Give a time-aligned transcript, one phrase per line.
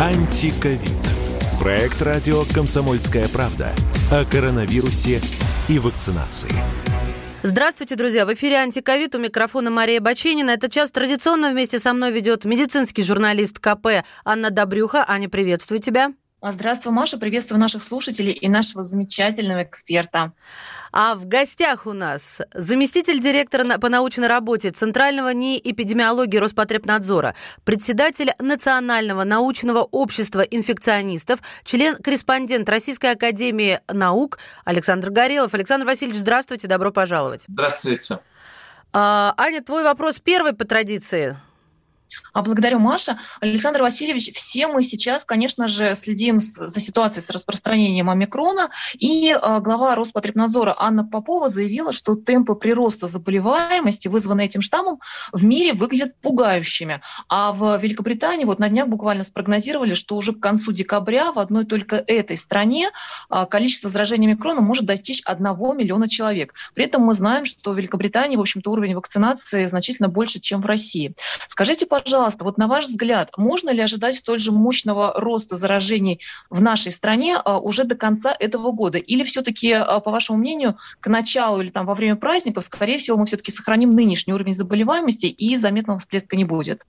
[0.00, 0.80] Антиковид.
[1.58, 3.74] Проект радио «Комсомольская правда»
[4.12, 5.20] о коронавирусе
[5.68, 6.52] и вакцинации.
[7.42, 8.24] Здравствуйте, друзья!
[8.24, 10.50] В эфире «Антиковид» у микрофона Мария Баченина.
[10.50, 15.04] Этот час традиционно вместе со мной ведет медицинский журналист КП Анна Добрюха.
[15.08, 16.12] Аня, приветствую тебя.
[16.40, 17.18] Здравствуй, Маша.
[17.18, 20.32] Приветствую наших слушателей и нашего замечательного эксперта.
[20.92, 28.32] А в гостях у нас заместитель директора по научной работе Центрального НИИ эпидемиологии Роспотребнадзора, председатель
[28.38, 35.54] Национального научного общества инфекционистов, член-корреспондент Российской академии наук Александр Горелов.
[35.54, 37.46] Александр Васильевич, здравствуйте, добро пожаловать.
[37.48, 38.20] Здравствуйте.
[38.92, 41.36] А, Аня, твой вопрос первый по традиции.
[42.32, 43.18] А благодарю, Маша.
[43.40, 48.70] Александр Васильевич, все мы сейчас, конечно же, следим за ситуацией с распространением омикрона.
[48.94, 55.00] И э, глава Роспотребнадзора Анна Попова заявила, что темпы прироста заболеваемости, вызванные этим штаммом,
[55.32, 57.02] в мире выглядят пугающими.
[57.28, 61.64] А в Великобритании вот на днях буквально спрогнозировали, что уже к концу декабря в одной
[61.64, 62.90] только этой стране
[63.30, 65.44] э, количество заражений омикроном может достичь 1
[65.76, 66.54] миллиона человек.
[66.74, 70.66] При этом мы знаем, что в Великобритании, в общем-то, уровень вакцинации значительно больше, чем в
[70.66, 71.14] России.
[71.46, 76.20] Скажите, пожалуйста, пожалуйста, вот на ваш взгляд, можно ли ожидать столь же мощного роста заражений
[76.50, 78.98] в нашей стране а, уже до конца этого года?
[78.98, 83.16] Или все-таки, а, по вашему мнению, к началу или там во время праздников, скорее всего,
[83.16, 86.84] мы все-таки сохраним нынешний уровень заболеваемости и заметного всплеска не будет?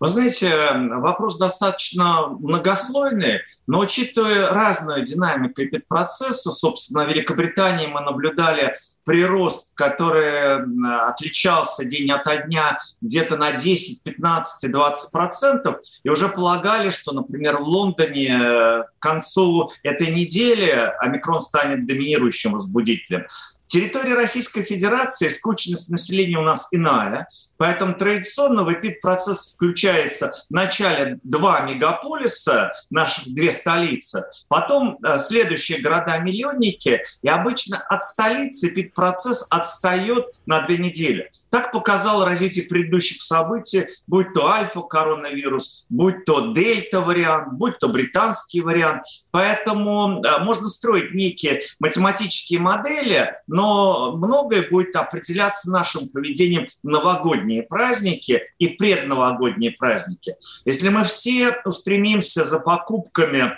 [0.00, 8.74] Вы знаете, вопрос достаточно многослойный, но учитывая разную динамику эпидпроцесса, собственно, в Великобритании мы наблюдали
[9.04, 10.62] прирост, который
[11.08, 17.58] отличался день ото дня где-то на 10, 15, 20 процентов, и уже полагали, что, например,
[17.58, 23.26] в Лондоне к концу этой недели омикрон станет доминирующим возбудителем
[23.70, 31.20] территории Российской Федерации скучность населения у нас иная, поэтому традиционно в эпид-процесс включается в начале
[31.22, 40.26] два мегаполиса, наших две столицы, потом э, следующие города-миллионники, и обычно от столицы эпид-процесс отстает
[40.46, 41.30] на две недели.
[41.50, 49.04] Так показало развитие предыдущих событий, будь то альфа-коронавирус, будь то дельта-вариант, будь то британский вариант.
[49.30, 56.86] Поэтому э, можно строить некие математические модели, но но многое будет определяться нашим поведением в
[56.88, 60.36] новогодние праздники и предновогодние праздники.
[60.64, 63.52] Если мы все устремимся за покупками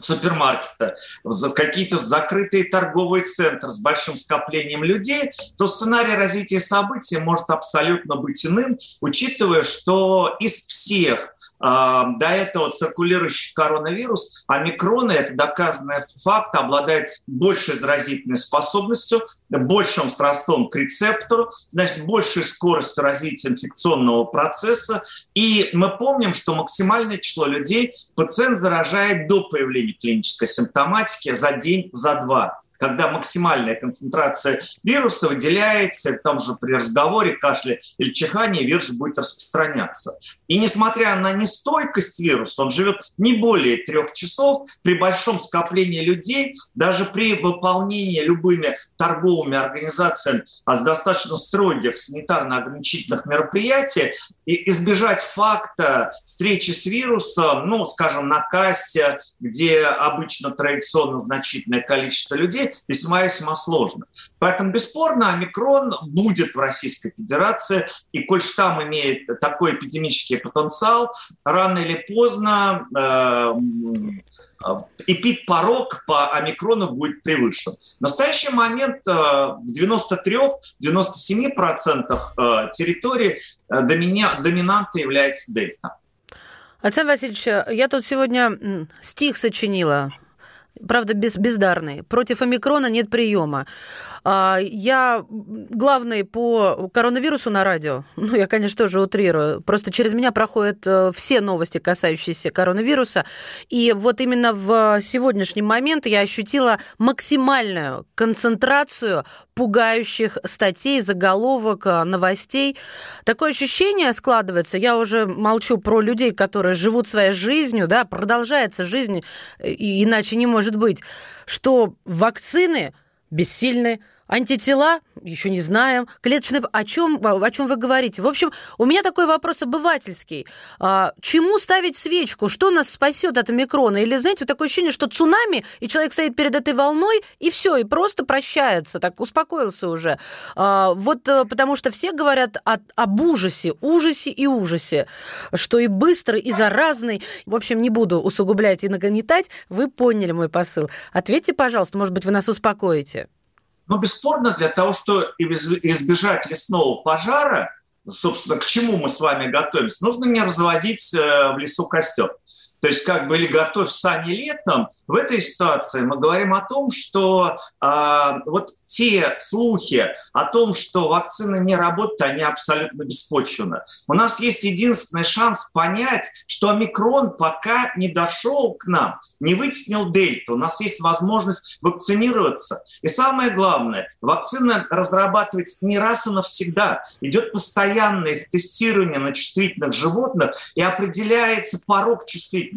[0.00, 7.50] супермаркета, в какие-то закрытые торговые центры с большим скоплением людей, то сценарий развития событий может
[7.50, 15.96] абсолютно быть иным, учитывая, что из всех э, до этого циркулирующий коронавирус, омикроны, это доказанный
[16.22, 25.02] факт, обладает большей заразительной способностью, большим срастом к рецептору, значит, большей скоростью развития инфекционного процесса.
[25.34, 31.90] И мы помним, что максимальное число людей пациент заражает до появления клинической симптоматики за день,
[31.92, 38.90] за два когда максимальная концентрация вируса выделяется, там же при разговоре, кашле или чихании вирус
[38.90, 40.18] будет распространяться.
[40.48, 46.54] И несмотря на нестойкость вируса, он живет не более трех часов при большом скоплении людей,
[46.74, 54.12] даже при выполнении любыми торговыми организациями а с достаточно строгих санитарно-ограничительных мероприятий,
[54.46, 62.34] и избежать факта встречи с вирусом, ну, скажем, на кассе, где обычно традиционно значительное количество
[62.34, 64.06] людей, весьма-весьма сложно.
[64.38, 71.10] Поэтому, бесспорно, омикрон будет в Российской Федерации, и коль штамм имеет такой эпидемический потенциал,
[71.44, 73.52] рано или поздно э,
[75.06, 77.72] эпид-порог по омикрону будет превышен.
[77.72, 83.38] В настоящий момент э, в 93-97% э, территории
[83.68, 85.96] э, доминантой является дельта.
[86.82, 90.12] Александр Васильевич, я тут сегодня стих сочинила
[90.86, 92.02] правда, без, бездарный.
[92.02, 93.66] Против омикрона нет приема.
[94.24, 98.04] А, я главный по коронавирусу на радио.
[98.30, 99.60] Ну, я, конечно, тоже утрирую.
[99.60, 103.24] Просто через меня проходят э, все новости, касающиеся коронавируса.
[103.68, 109.24] И вот именно в сегодняшний момент я ощутила максимальную концентрацию
[109.60, 112.78] пугающих статей, заголовок, э, новостей.
[113.24, 119.22] Такое ощущение складывается, я уже молчу про людей, которые живут своей жизнью, да, продолжается жизнь,
[119.62, 121.02] и иначе не может быть,
[121.44, 122.94] что вакцины
[123.30, 126.06] бессильны, Антитела еще не знаем.
[126.20, 126.62] Клеточные...
[126.72, 128.22] О чем, о чем вы говорите?
[128.22, 130.46] В общем, у меня такой вопрос обывательский.
[130.78, 132.48] А, чему ставить свечку?
[132.48, 133.98] Что нас спасет от омикрона?
[133.98, 137.84] Или, знаете, такое ощущение, что цунами, и человек стоит перед этой волной, и все, и
[137.84, 140.18] просто прощается, так успокоился уже.
[140.54, 145.06] А, вот э, потому что все говорят о, об ужасе, ужасе и ужасе,
[145.54, 147.22] что и быстрый, и заразный.
[147.46, 149.50] В общем, не буду усугублять и нагнетать.
[149.68, 150.88] Вы поняли мой посыл.
[151.12, 153.28] Ответьте, пожалуйста, может быть, вы нас успокоите.
[153.90, 157.74] Но бесспорно для того, чтобы избежать лесного пожара,
[158.08, 162.32] собственно, к чему мы с вами готовимся, нужно не разводить э, в лесу костер.
[162.80, 166.90] То есть как бы или готовь сани летом, в этой ситуации мы говорим о том,
[166.90, 173.82] что э, вот те слухи о том, что вакцина не работает, они абсолютно беспочвены.
[174.08, 180.10] У нас есть единственный шанс понять, что омикрон пока не дошел к нам, не вытеснил
[180.10, 180.54] дельту.
[180.54, 182.82] У нас есть возможность вакцинироваться.
[183.02, 187.04] И самое главное, вакцина разрабатывается не раз и навсегда.
[187.20, 192.69] Идет постоянное их тестирование на чувствительных животных и определяется порог чувствительности.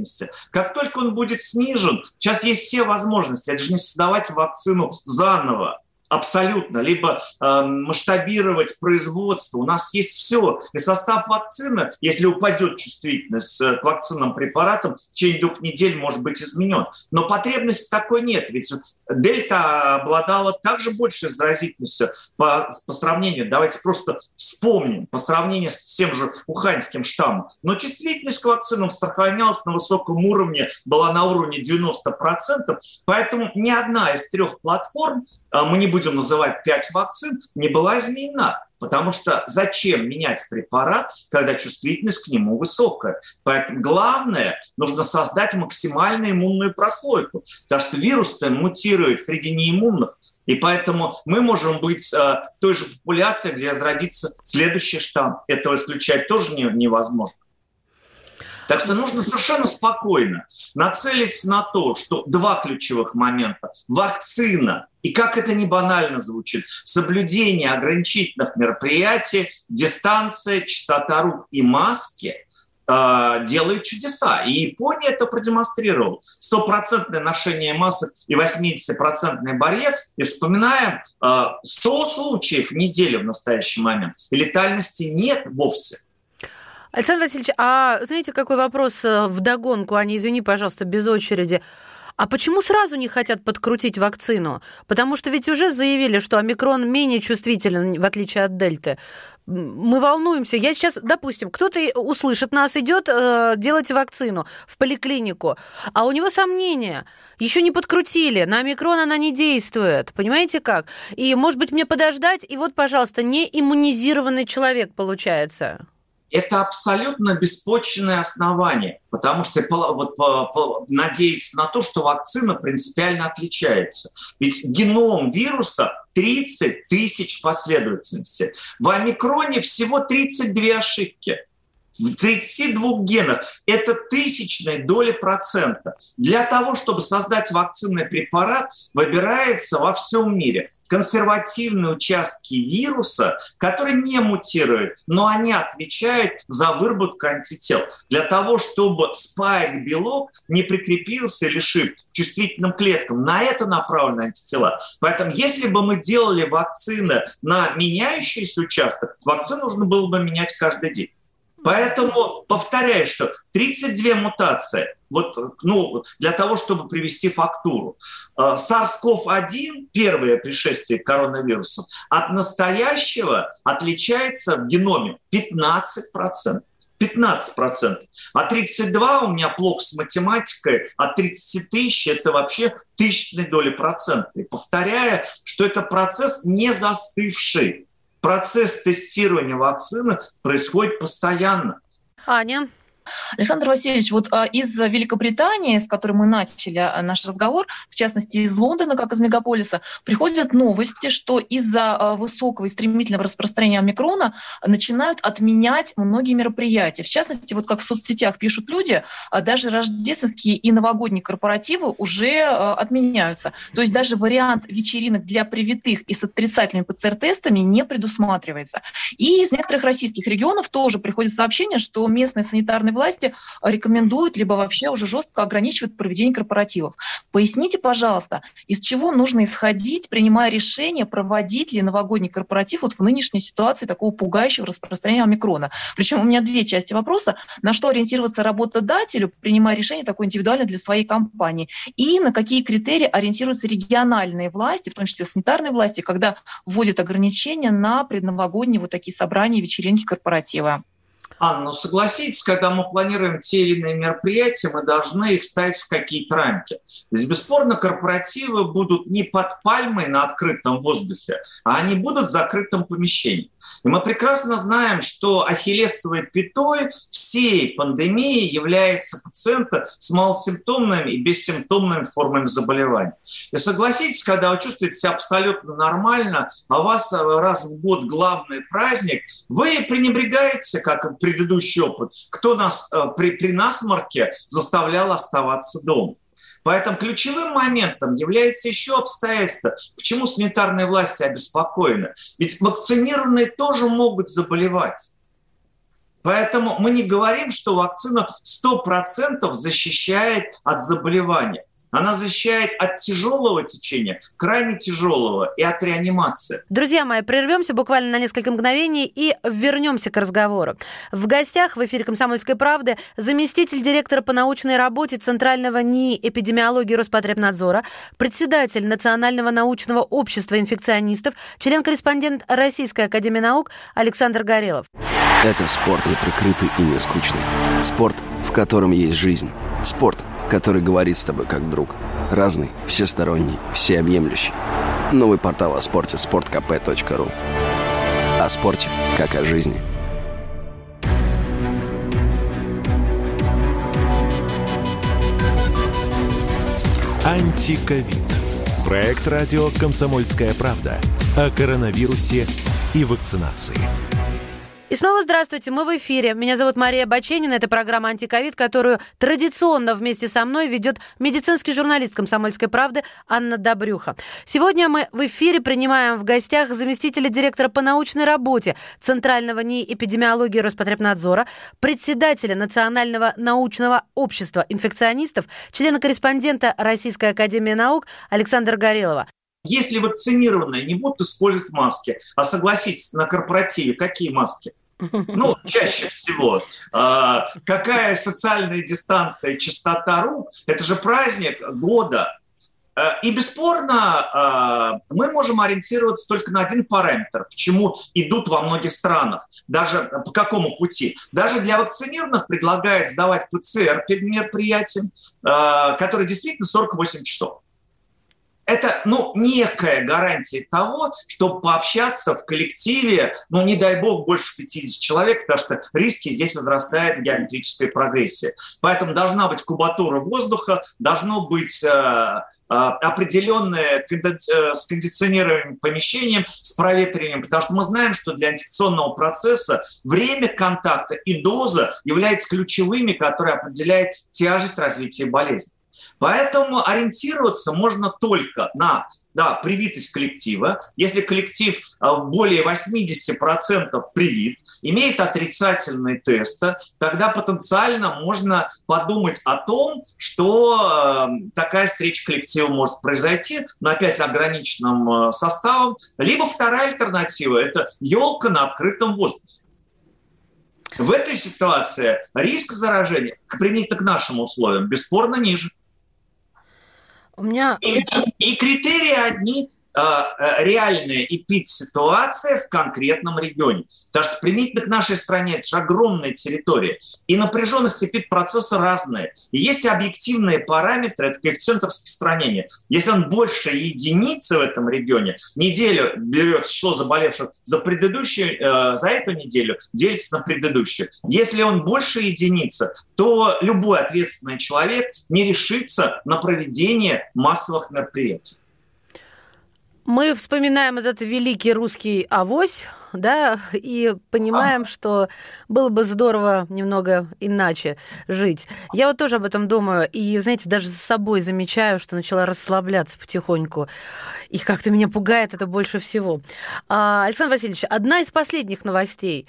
[0.51, 3.51] Как только он будет снижен, сейчас есть все возможности.
[3.51, 5.82] Это же не создавать вакцину заново
[6.13, 9.57] абсолютно, либо э, масштабировать производство.
[9.57, 10.59] У нас есть все.
[10.73, 16.21] И состав вакцины, если упадет чувствительность э, к вакцинным препаратам, в течение двух недель может
[16.21, 16.85] быть изменен.
[17.11, 18.49] Но потребности такой нет.
[18.49, 18.71] Ведь
[19.09, 26.13] дельта обладала также большей заразительностью по, по сравнению, давайте просто вспомним, по сравнению с тем
[26.13, 27.49] же уханьским штаммом.
[27.61, 32.77] Но чувствительность к вакцинам сохранялась на высоком уровне, была на уровне 90%.
[33.05, 37.69] Поэтому ни одна из трех платформ, э, мы не будем будем называть 5 вакцин, не
[37.69, 38.63] была изменена.
[38.79, 43.21] Потому что зачем менять препарат, когда чувствительность к нему высокая?
[43.43, 47.43] Поэтому главное, нужно создать максимально иммунную прослойку.
[47.63, 50.17] Потому что вирус-то мутирует среди неиммунных.
[50.45, 55.37] И поэтому мы можем быть э, той же популяцией, где разродится следующий штамм.
[55.47, 57.37] Этого исключать тоже не, невозможно.
[58.67, 60.45] Так что нужно совершенно спокойно
[60.75, 63.71] нацелиться на то, что два ключевых момента.
[63.87, 72.35] Вакцина и как это не банально звучит, соблюдение ограничительных мероприятий, дистанция, чистота рук и маски
[72.87, 74.43] э, делают чудеса.
[74.45, 76.17] И Япония это продемонстрировала.
[76.21, 79.95] Стопроцентное ношение масок и 80-процентный барьер.
[80.15, 84.15] И вспоминаем, э, 100 случаев в неделю в настоящий момент.
[84.31, 85.97] И летальности нет вовсе.
[86.93, 91.61] Александр Васильевич, а знаете, какой вопрос э, в догонку, а не извини, пожалуйста, без очереди.
[92.15, 94.61] А почему сразу не хотят подкрутить вакцину?
[94.87, 98.97] Потому что ведь уже заявили, что омикрон менее чувствителен, в отличие от дельты.
[99.45, 100.55] Мы волнуемся.
[100.55, 105.57] Я сейчас, допустим, кто-то услышит нас, идет э, делать вакцину в поликлинику,
[105.93, 107.05] а у него сомнения.
[107.39, 110.13] Еще не подкрутили, на омикрон она не действует.
[110.13, 110.87] Понимаете как?
[111.15, 115.85] И, может быть, мне подождать, и вот, пожалуйста, не иммунизированный человек получается
[116.33, 124.09] это абсолютно беспочвенное основание, потому что вот, по, надеяться на то, что вакцина принципиально отличается.
[124.39, 128.51] Ведь геном вируса 30 тысяч последовательностей.
[128.79, 131.37] В омикроне всего 32 ошибки
[131.99, 133.41] в 32 генах.
[133.65, 135.95] Это тысячная доля процента.
[136.17, 144.19] Для того, чтобы создать вакцинный препарат, выбирается во всем мире консервативные участки вируса, которые не
[144.19, 147.81] мутируют, но они отвечают за выработку антител.
[148.09, 153.23] Для того, чтобы спайк-белок не прикрепился или шип чувствительным клеткам.
[153.23, 154.79] На это направлены антитела.
[154.99, 160.93] Поэтому если бы мы делали вакцины на меняющийся участок, вакцину нужно было бы менять каждый
[160.93, 161.09] день.
[161.63, 167.97] Поэтому повторяю, что 32 мутации, вот, ну, для того, чтобы привести фактуру.
[168.37, 176.61] Э, SARS-CoV-1, первое пришествие коронавируса, от настоящего отличается в геноме 15%.
[176.99, 177.97] 15%.
[178.33, 184.31] А 32 у меня плохо с математикой, а 30 тысяч это вообще тысячной доли процента.
[184.35, 187.87] И повторяю, что это процесс не застывший
[188.23, 191.79] процесс тестирования вакцины происходит постоянно.
[192.25, 192.69] Аня?
[193.37, 198.37] Александр Васильевич, вот а, из Великобритании, с которой мы начали а, наш разговор, в частности
[198.37, 204.35] из Лондона, как из мегаполиса, приходят новости, что из-за а, высокого и стремительного распространения омикрона
[204.65, 207.03] начинают отменять многие мероприятия.
[207.03, 209.03] В частности, вот как в соцсетях пишут люди,
[209.41, 213.53] даже рождественские и новогодние корпоративы уже отменяются.
[213.73, 218.81] То есть даже вариант вечеринок для привитых и с отрицательными ПЦР-тестами не предусматривается.
[219.17, 224.89] И из некоторых российских регионов тоже приходят сообщения, что местные санитарные власти рекомендуют, либо вообще
[224.89, 226.95] уже жестко ограничивают проведение корпоративов.
[227.31, 233.39] Поясните, пожалуйста, из чего нужно исходить, принимая решение, проводить ли новогодний корпоратив вот в нынешней
[233.39, 235.71] ситуации такого пугающего распространения омикрона?
[235.95, 237.35] Причем у меня две части вопроса.
[237.61, 241.69] На что ориентироваться работодателю, принимая решение такое индивидуально для своей компании?
[241.95, 247.71] И на какие критерии ориентируются региональные власти, в том числе санитарные власти, когда вводят ограничения
[247.71, 250.83] на предновогодние вот такие собрания, вечеринки, корпоративы?
[251.43, 255.89] Анна, ну согласитесь, когда мы планируем те или иные мероприятия, мы должны их ставить в
[255.89, 256.75] какие-то рамки.
[256.75, 262.31] То есть, бесспорно, корпоративы будут не под пальмой на открытом воздухе, а они будут в
[262.31, 263.51] закрытом помещении.
[263.83, 272.05] И мы прекрасно знаем, что ахиллесовой пятой всей пандемии является пациента с малосимптомными и бессимптомными
[272.05, 273.17] формами заболевания.
[273.51, 278.61] И согласитесь, когда вы чувствуете себя абсолютно нормально, а у вас раз в год главный
[278.69, 286.15] праздник, вы пренебрегаете, как предыдущий опыт, кто нас э, при, при насморке заставлял оставаться дома.
[286.63, 292.13] Поэтому ключевым моментом является еще обстоятельство, почему санитарные власти обеспокоены.
[292.39, 295.13] Ведь вакцинированные тоже могут заболевать.
[296.21, 301.65] Поэтому мы не говорим, что вакцина 100% защищает от заболевания.
[301.93, 306.63] Она защищает от тяжелого течения, крайне тяжелого, и от реанимации.
[306.69, 310.75] Друзья мои, прервемся буквально на несколько мгновений и вернемся к разговору.
[311.11, 317.83] В гостях в эфире «Комсомольской правды» заместитель директора по научной работе Центрального НИИ эпидемиологии Роспотребнадзора,
[318.17, 324.87] председатель Национального научного общества инфекционистов, член-корреспондент Российской академии наук Александр Горелов.
[325.43, 327.41] Это спорт не прикрытый и не скучный.
[327.83, 328.15] Спорт,
[328.47, 329.51] в котором есть жизнь.
[329.83, 330.17] Спорт–
[330.49, 331.95] который говорит с тобой как друг.
[332.31, 334.53] Разный, всесторонний, всеобъемлющий.
[335.11, 337.31] Новый портал о спорте– sportkp.ru
[338.39, 339.79] О спорте, как о жизни.
[347.25, 348.17] Антиковид.
[348.85, 350.99] Проект радио «Комсомольская правда»
[351.37, 352.45] о коронавирусе
[352.93, 353.77] и вакцинации.
[354.89, 356.33] И снова здравствуйте, мы в эфире.
[356.33, 362.13] Меня зовут Мария Баченина, это программа «Антиковид», которую традиционно вместе со мной ведет медицинский журналист
[362.13, 364.15] «Комсомольской правды» Анна Добрюха.
[364.45, 370.59] Сегодня мы в эфире принимаем в гостях заместителя директора по научной работе Центрального НИИ эпидемиологии
[370.59, 371.47] Роспотребнадзора,
[371.79, 379.27] председателя Национального научного общества инфекционистов, члена-корреспондента Российской академии наук Александра Горелова.
[379.65, 384.73] Если вакцинированные не будут использовать маски, а согласитесь, на корпоративе какие маски?
[385.27, 386.61] Ну, чаще всего.
[386.91, 390.49] А, какая социальная дистанция, чистота рук?
[390.65, 392.37] Это же праздник года.
[392.95, 398.91] А, и бесспорно, а, мы можем ориентироваться только на один параметр, почему идут во многих
[398.91, 401.17] странах, даже по какому пути.
[401.31, 407.62] Даже для вакцинированных предлагают сдавать ПЦР перед мероприятием, который действительно 48 часов
[408.65, 415.01] это, ну, некая гарантия того, чтобы пообщаться в коллективе, ну, не дай бог, больше 50
[415.01, 418.53] человек, потому что риски здесь возрастает геометрическая прогрессия.
[418.81, 426.73] Поэтому должна быть кубатура воздуха, должно быть э, э определенное э, с кондиционированием помещением, с
[426.73, 433.11] проветриванием, потому что мы знаем, что для инфекционного процесса время контакта и доза являются ключевыми,
[433.11, 435.73] которые определяют тяжесть развития болезни.
[436.23, 440.79] Поэтому ориентироваться можно только на да, привитость коллектива.
[440.95, 450.05] Если коллектив а, более 80% привит, имеет отрицательные тесты, тогда потенциально можно подумать о том,
[450.15, 455.97] что э, такая встреча коллектива может произойти, но опять ограниченным э, составом.
[456.17, 459.59] Либо вторая альтернатива– это елка на открытом воздухе.
[460.97, 465.69] В этой ситуации риск заражения, применительно к нашим условиям, бесспорно ниже.
[467.35, 467.77] У меня...
[467.81, 468.05] И,
[468.37, 473.85] и критерии одни реальная эпид-ситуация в конкретном регионе.
[474.11, 476.97] Потому что применительно к нашей стране это же огромная территория.
[477.27, 479.33] И напряженность эпид-процесса разная.
[479.51, 482.67] И есть объективные параметры, это коэффициент распространения.
[482.89, 489.09] Если он больше единицы в этом регионе, неделю берет число заболевших за предыдущую, э, за
[489.09, 491.09] эту неделю, делится на предыдущую.
[491.27, 498.55] Если он больше единицы, то любой ответственный человек не решится на проведение массовых мероприятий.
[500.05, 504.85] Мы вспоминаем этот великий русский авось, да, и понимаем, а.
[504.85, 505.29] что
[505.69, 508.67] было бы здорово немного иначе жить.
[508.93, 513.17] Я вот тоже об этом думаю, и, знаете, даже с собой замечаю, что начала расслабляться
[513.17, 513.87] потихоньку.
[514.49, 516.41] И как-то меня пугает это больше всего.
[516.89, 519.47] А, Александр Васильевич, одна из последних новостей.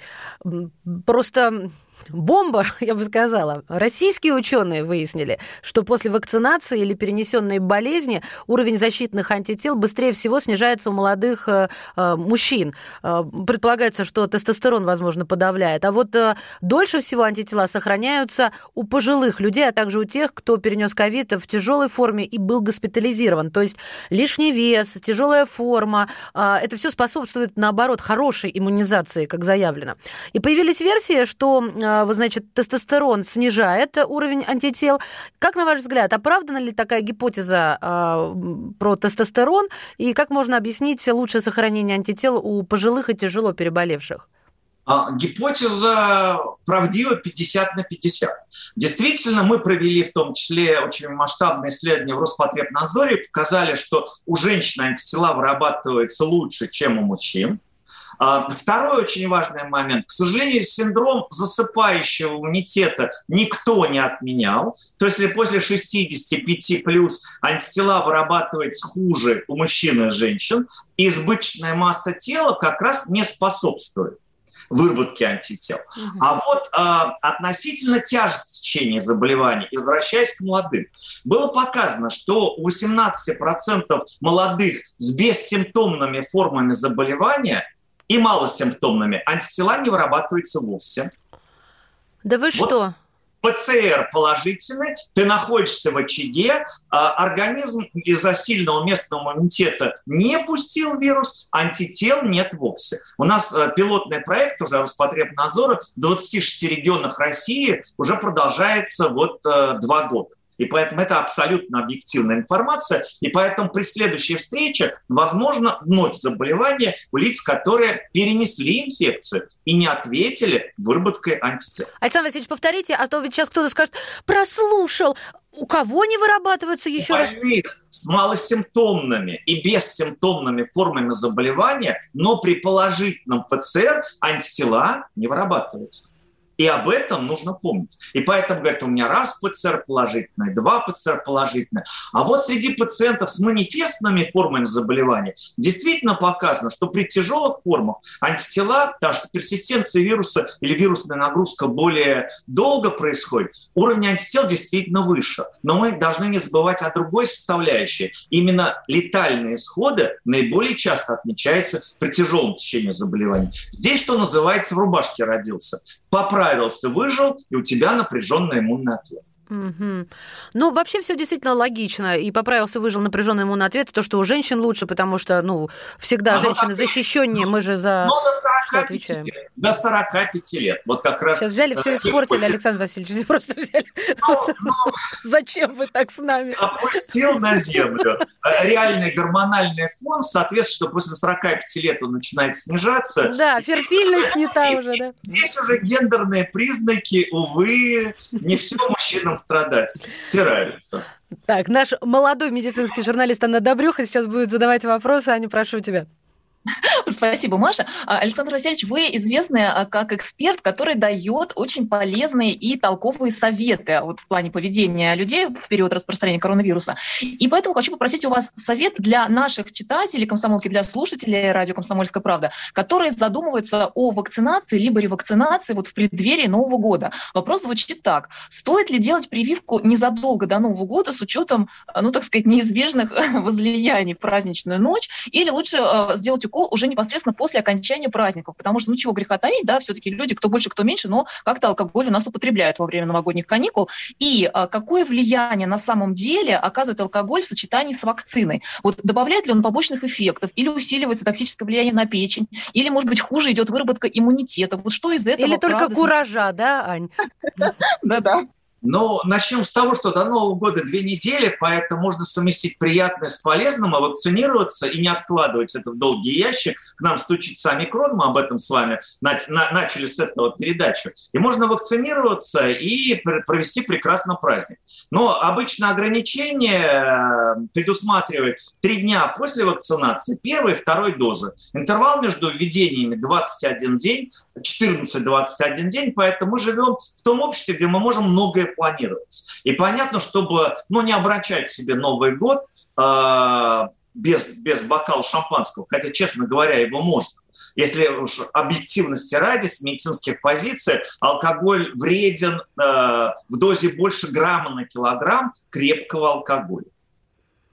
[1.05, 1.69] Просто
[2.11, 3.63] бомба, я бы сказала.
[3.67, 10.89] Российские ученые выяснили, что после вакцинации или перенесенной болезни уровень защитных антител быстрее всего снижается
[10.89, 12.73] у молодых э, э, мужчин.
[13.03, 15.85] Э, предполагается, что тестостерон, возможно, подавляет.
[15.85, 16.15] А вот
[16.61, 21.47] дольше всего антитела сохраняются у пожилых людей, а также у тех, кто перенес ковид в
[21.47, 23.51] тяжелой форме и был госпитализирован.
[23.51, 23.77] То есть
[24.09, 29.95] лишний вес, тяжелая форма, это все способствует, наоборот, хорошей иммунизации, как заявлено.
[30.33, 31.63] И появились версии, что
[32.03, 34.99] вот, значит, тестостерон снижает уровень антител.
[35.39, 38.35] Как, на ваш взгляд, оправдана ли такая гипотеза э,
[38.77, 39.69] про тестостерон?
[39.97, 44.27] И как можно объяснить лучшее сохранение антител у пожилых и тяжело переболевших?
[44.87, 48.29] А, гипотеза правдива 50 на 50.
[48.75, 54.83] Действительно, мы провели в том числе очень масштабное исследование в Роспотребнадзоре, показали, что у женщин
[54.83, 57.59] антитела вырабатываются лучше, чем у мужчин.
[58.19, 60.05] А, второй очень важный момент.
[60.05, 64.75] К сожалению, синдром засыпающего иммунитета никто не отменял.
[64.97, 70.67] То есть, если после 65 плюс антитела вырабатываются хуже у мужчин и женщин,
[70.97, 74.19] избыточная масса тела как раз не способствует
[74.69, 75.77] выработки антител.
[75.77, 76.19] Угу.
[76.21, 80.85] А вот э, относительно тяжести течения заболевания, возвращаясь к молодым,
[81.23, 87.63] было показано, что у 18% молодых с бессимптомными формами заболевания
[88.07, 91.11] и малосимптомными, антитела не вырабатываются вовсе.
[92.23, 92.53] Да вы вот.
[92.53, 92.93] что?
[93.45, 101.47] ПЦР положительный, ты находишься в очаге, а организм из-за сильного местного иммунитета не пустил вирус,
[101.51, 103.01] антител нет вовсе.
[103.17, 109.77] У нас э, пилотный проект уже Роспотребнадзора в 26 регионах России уже продолжается вот э,
[109.79, 110.34] два года.
[110.57, 113.03] И поэтому это абсолютно объективная информация.
[113.21, 119.87] И поэтому при следующей встрече возможно вновь заболевание у лиц, которые перенесли инфекцию и не
[119.87, 121.87] ответили выработкой антител.
[121.99, 123.93] Александр Васильевич, повторите, а то ведь сейчас кто-то скажет,
[124.25, 125.17] прослушал,
[125.51, 127.31] у кого не вырабатываются еще у раз?
[127.89, 136.05] с малосимптомными и бессимптомными формами заболевания, но при положительном ПЦР антитела не вырабатываются.
[136.57, 137.97] И об этом нужно помнить.
[138.13, 141.83] И поэтому, говорят, у меня раз ПЦР положительный, два ПЦР положительный.
[142.13, 148.93] А вот среди пациентов с манифестными формами заболевания действительно показано, что при тяжелых формах антитела,
[148.93, 155.45] потому что персистенция вируса или вирусная нагрузка более долго происходит, уровень антител действительно выше.
[155.63, 158.13] Но мы должны не забывать о другой составляющей.
[158.29, 163.51] Именно летальные исходы наиболее часто отмечаются при тяжелом течении заболевания.
[163.71, 165.79] Здесь, что называется, в рубашке родился.
[166.09, 169.23] Поправь справился, выжил, и у тебя напряженный иммунный ответ.
[169.49, 170.07] Угу.
[170.53, 172.17] Ну, вообще все действительно логично.
[172.17, 173.91] И поправился, выжил напряженный иммунный ответ.
[173.91, 177.77] То, что у женщин лучше, потому что, ну, всегда а женщины так, защищеннее, мы же
[177.77, 179.25] за но до 45 что отвечаем.
[179.25, 180.81] Лет, до 45 лет.
[180.85, 181.39] Вот как раз...
[181.39, 182.49] Сейчас взяли все испортили, будет...
[182.49, 183.25] Александр Васильевич.
[183.27, 183.85] Просто взяли.
[184.27, 184.73] Но, но...
[185.23, 186.55] Зачем вы так с нами?
[186.57, 188.19] Опустил на землю.
[188.63, 193.29] Реальный гормональный фон, соответственно, что после 45 лет он начинает снижаться.
[193.37, 195.13] Да, фертильность не та уже, да.
[195.23, 201.03] Здесь уже гендерные признаки, увы, не все мужчинам нам страдать, стираются.
[201.45, 205.29] Так, наш молодой медицинский журналист Анна Добрюха сейчас будет задавать вопросы.
[205.29, 206.05] Аня, прошу тебя.
[207.09, 207.85] Спасибо, Маша.
[208.05, 213.99] А, Александр Васильевич, вы известны а, как эксперт, который дает очень полезные и толковые советы
[214.01, 216.95] вот в плане поведения людей в период распространения коронавируса.
[217.21, 222.21] И поэтому хочу попросить у вас совет для наших читателей комсомолки, для слушателей радио «Комсомольская
[222.21, 227.11] правда», которые задумываются о вакцинации либо ревакцинации вот в преддверии Нового года.
[227.33, 228.29] Вопрос звучит так.
[228.49, 234.13] Стоит ли делать прививку незадолго до Нового года с учетом, ну, так сказать, неизбежных возлияний
[234.13, 235.77] в праздничную ночь, или лучше
[236.15, 239.79] сделать укол укол уже непосредственно после окончания праздников, потому что, ну чего греха таить, да,
[239.79, 243.45] все-таки люди, кто больше, кто меньше, но как-то алкоголь у нас употребляют во время новогодних
[243.45, 243.89] каникул.
[244.19, 248.63] И а, какое влияние на самом деле оказывает алкоголь в сочетании с вакциной?
[248.83, 253.19] Вот добавляет ли он побочных эффектов, или усиливается токсическое влияние на печень, или, может быть,
[253.19, 254.77] хуже идет выработка иммунитета?
[254.77, 255.47] Вот что из этого?
[255.47, 257.09] Или только куража, да, Ань?
[258.01, 258.47] Да-да.
[258.85, 263.39] Но начнем с того, что до Нового года две недели, поэтому можно совместить приятное с
[263.39, 266.77] полезным, а вакцинироваться и не откладывать это в долгий ящик.
[266.95, 271.09] К нам стучится омикрон, мы об этом с вами начали с этого передачу.
[271.33, 274.79] И можно вакцинироваться и провести прекрасно праздник.
[275.11, 281.53] Но обычно ограничение э, предусматривает три дня после вакцинации, первой и второй дозы.
[281.73, 287.99] Интервал между введениями 21 день, 14-21 день, поэтому мы живем в том обществе, где мы
[287.99, 289.61] можем многое планировать.
[289.63, 292.65] И понятно, чтобы ну, не обращать себе Новый год
[292.97, 293.81] э,
[294.13, 297.41] без, без бокала шампанского, хотя, честно говоря, его можно.
[297.75, 304.85] Если уж объективности ради, с медицинских позиций, алкоголь вреден э, в дозе больше грамма на
[304.85, 306.85] килограмм крепкого алкоголя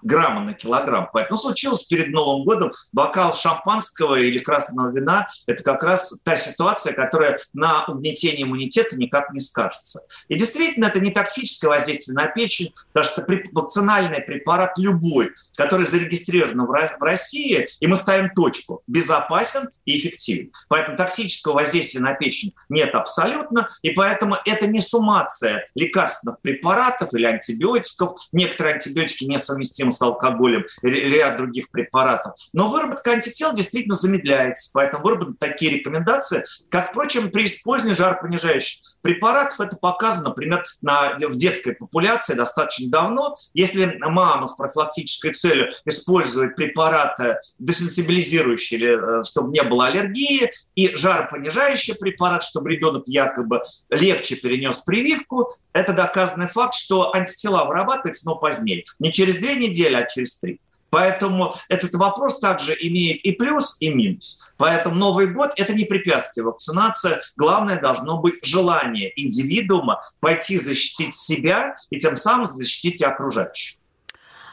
[0.02, 1.08] грамма на килограмм.
[1.12, 5.28] Поэтому случилось перед Новым годом бокал шампанского или красного вина.
[5.46, 10.00] Это как раз та ситуация, которая на угнетение иммунитета никак не скажется.
[10.28, 16.66] И действительно, это не токсическое воздействие на печень, потому что вакцинальный препарат любой, который зарегистрирован
[16.66, 20.52] в России, и мы ставим точку, безопасен и эффективен.
[20.68, 27.24] Поэтому токсического воздействия на печень нет абсолютно, и поэтому это не суммация лекарственных препаратов или
[27.24, 28.18] антибиотиков.
[28.32, 32.34] Некоторые антибиотики несовместимы с алкоголем, ряд других препаратов.
[32.52, 34.70] Но выработка антител действительно замедляется.
[34.72, 36.44] Поэтому выработаны такие рекомендации.
[36.68, 43.34] Как, впрочем, при использовании жаропонижающих препаратов это показано, например, на, в детской популяции достаточно давно.
[43.54, 50.94] Если мама с профилактической целью использует препараты десенсибилизирующие, или, э, чтобы не было аллергии, и
[50.94, 58.36] жаропонижающий препарат, чтобы ребенок якобы легче перенес прививку, это доказанный факт, что антитела вырабатываются, но
[58.36, 58.84] позднее.
[58.98, 60.60] Не через две недели, недели, а через три.
[60.90, 64.52] Поэтому этот вопрос также имеет и плюс, и минус.
[64.58, 67.18] Поэтому Новый год– это не препятствие вакцинации.
[67.36, 73.78] Главное должно быть желание индивидуума пойти защитить себя и тем самым защитить и окружающих.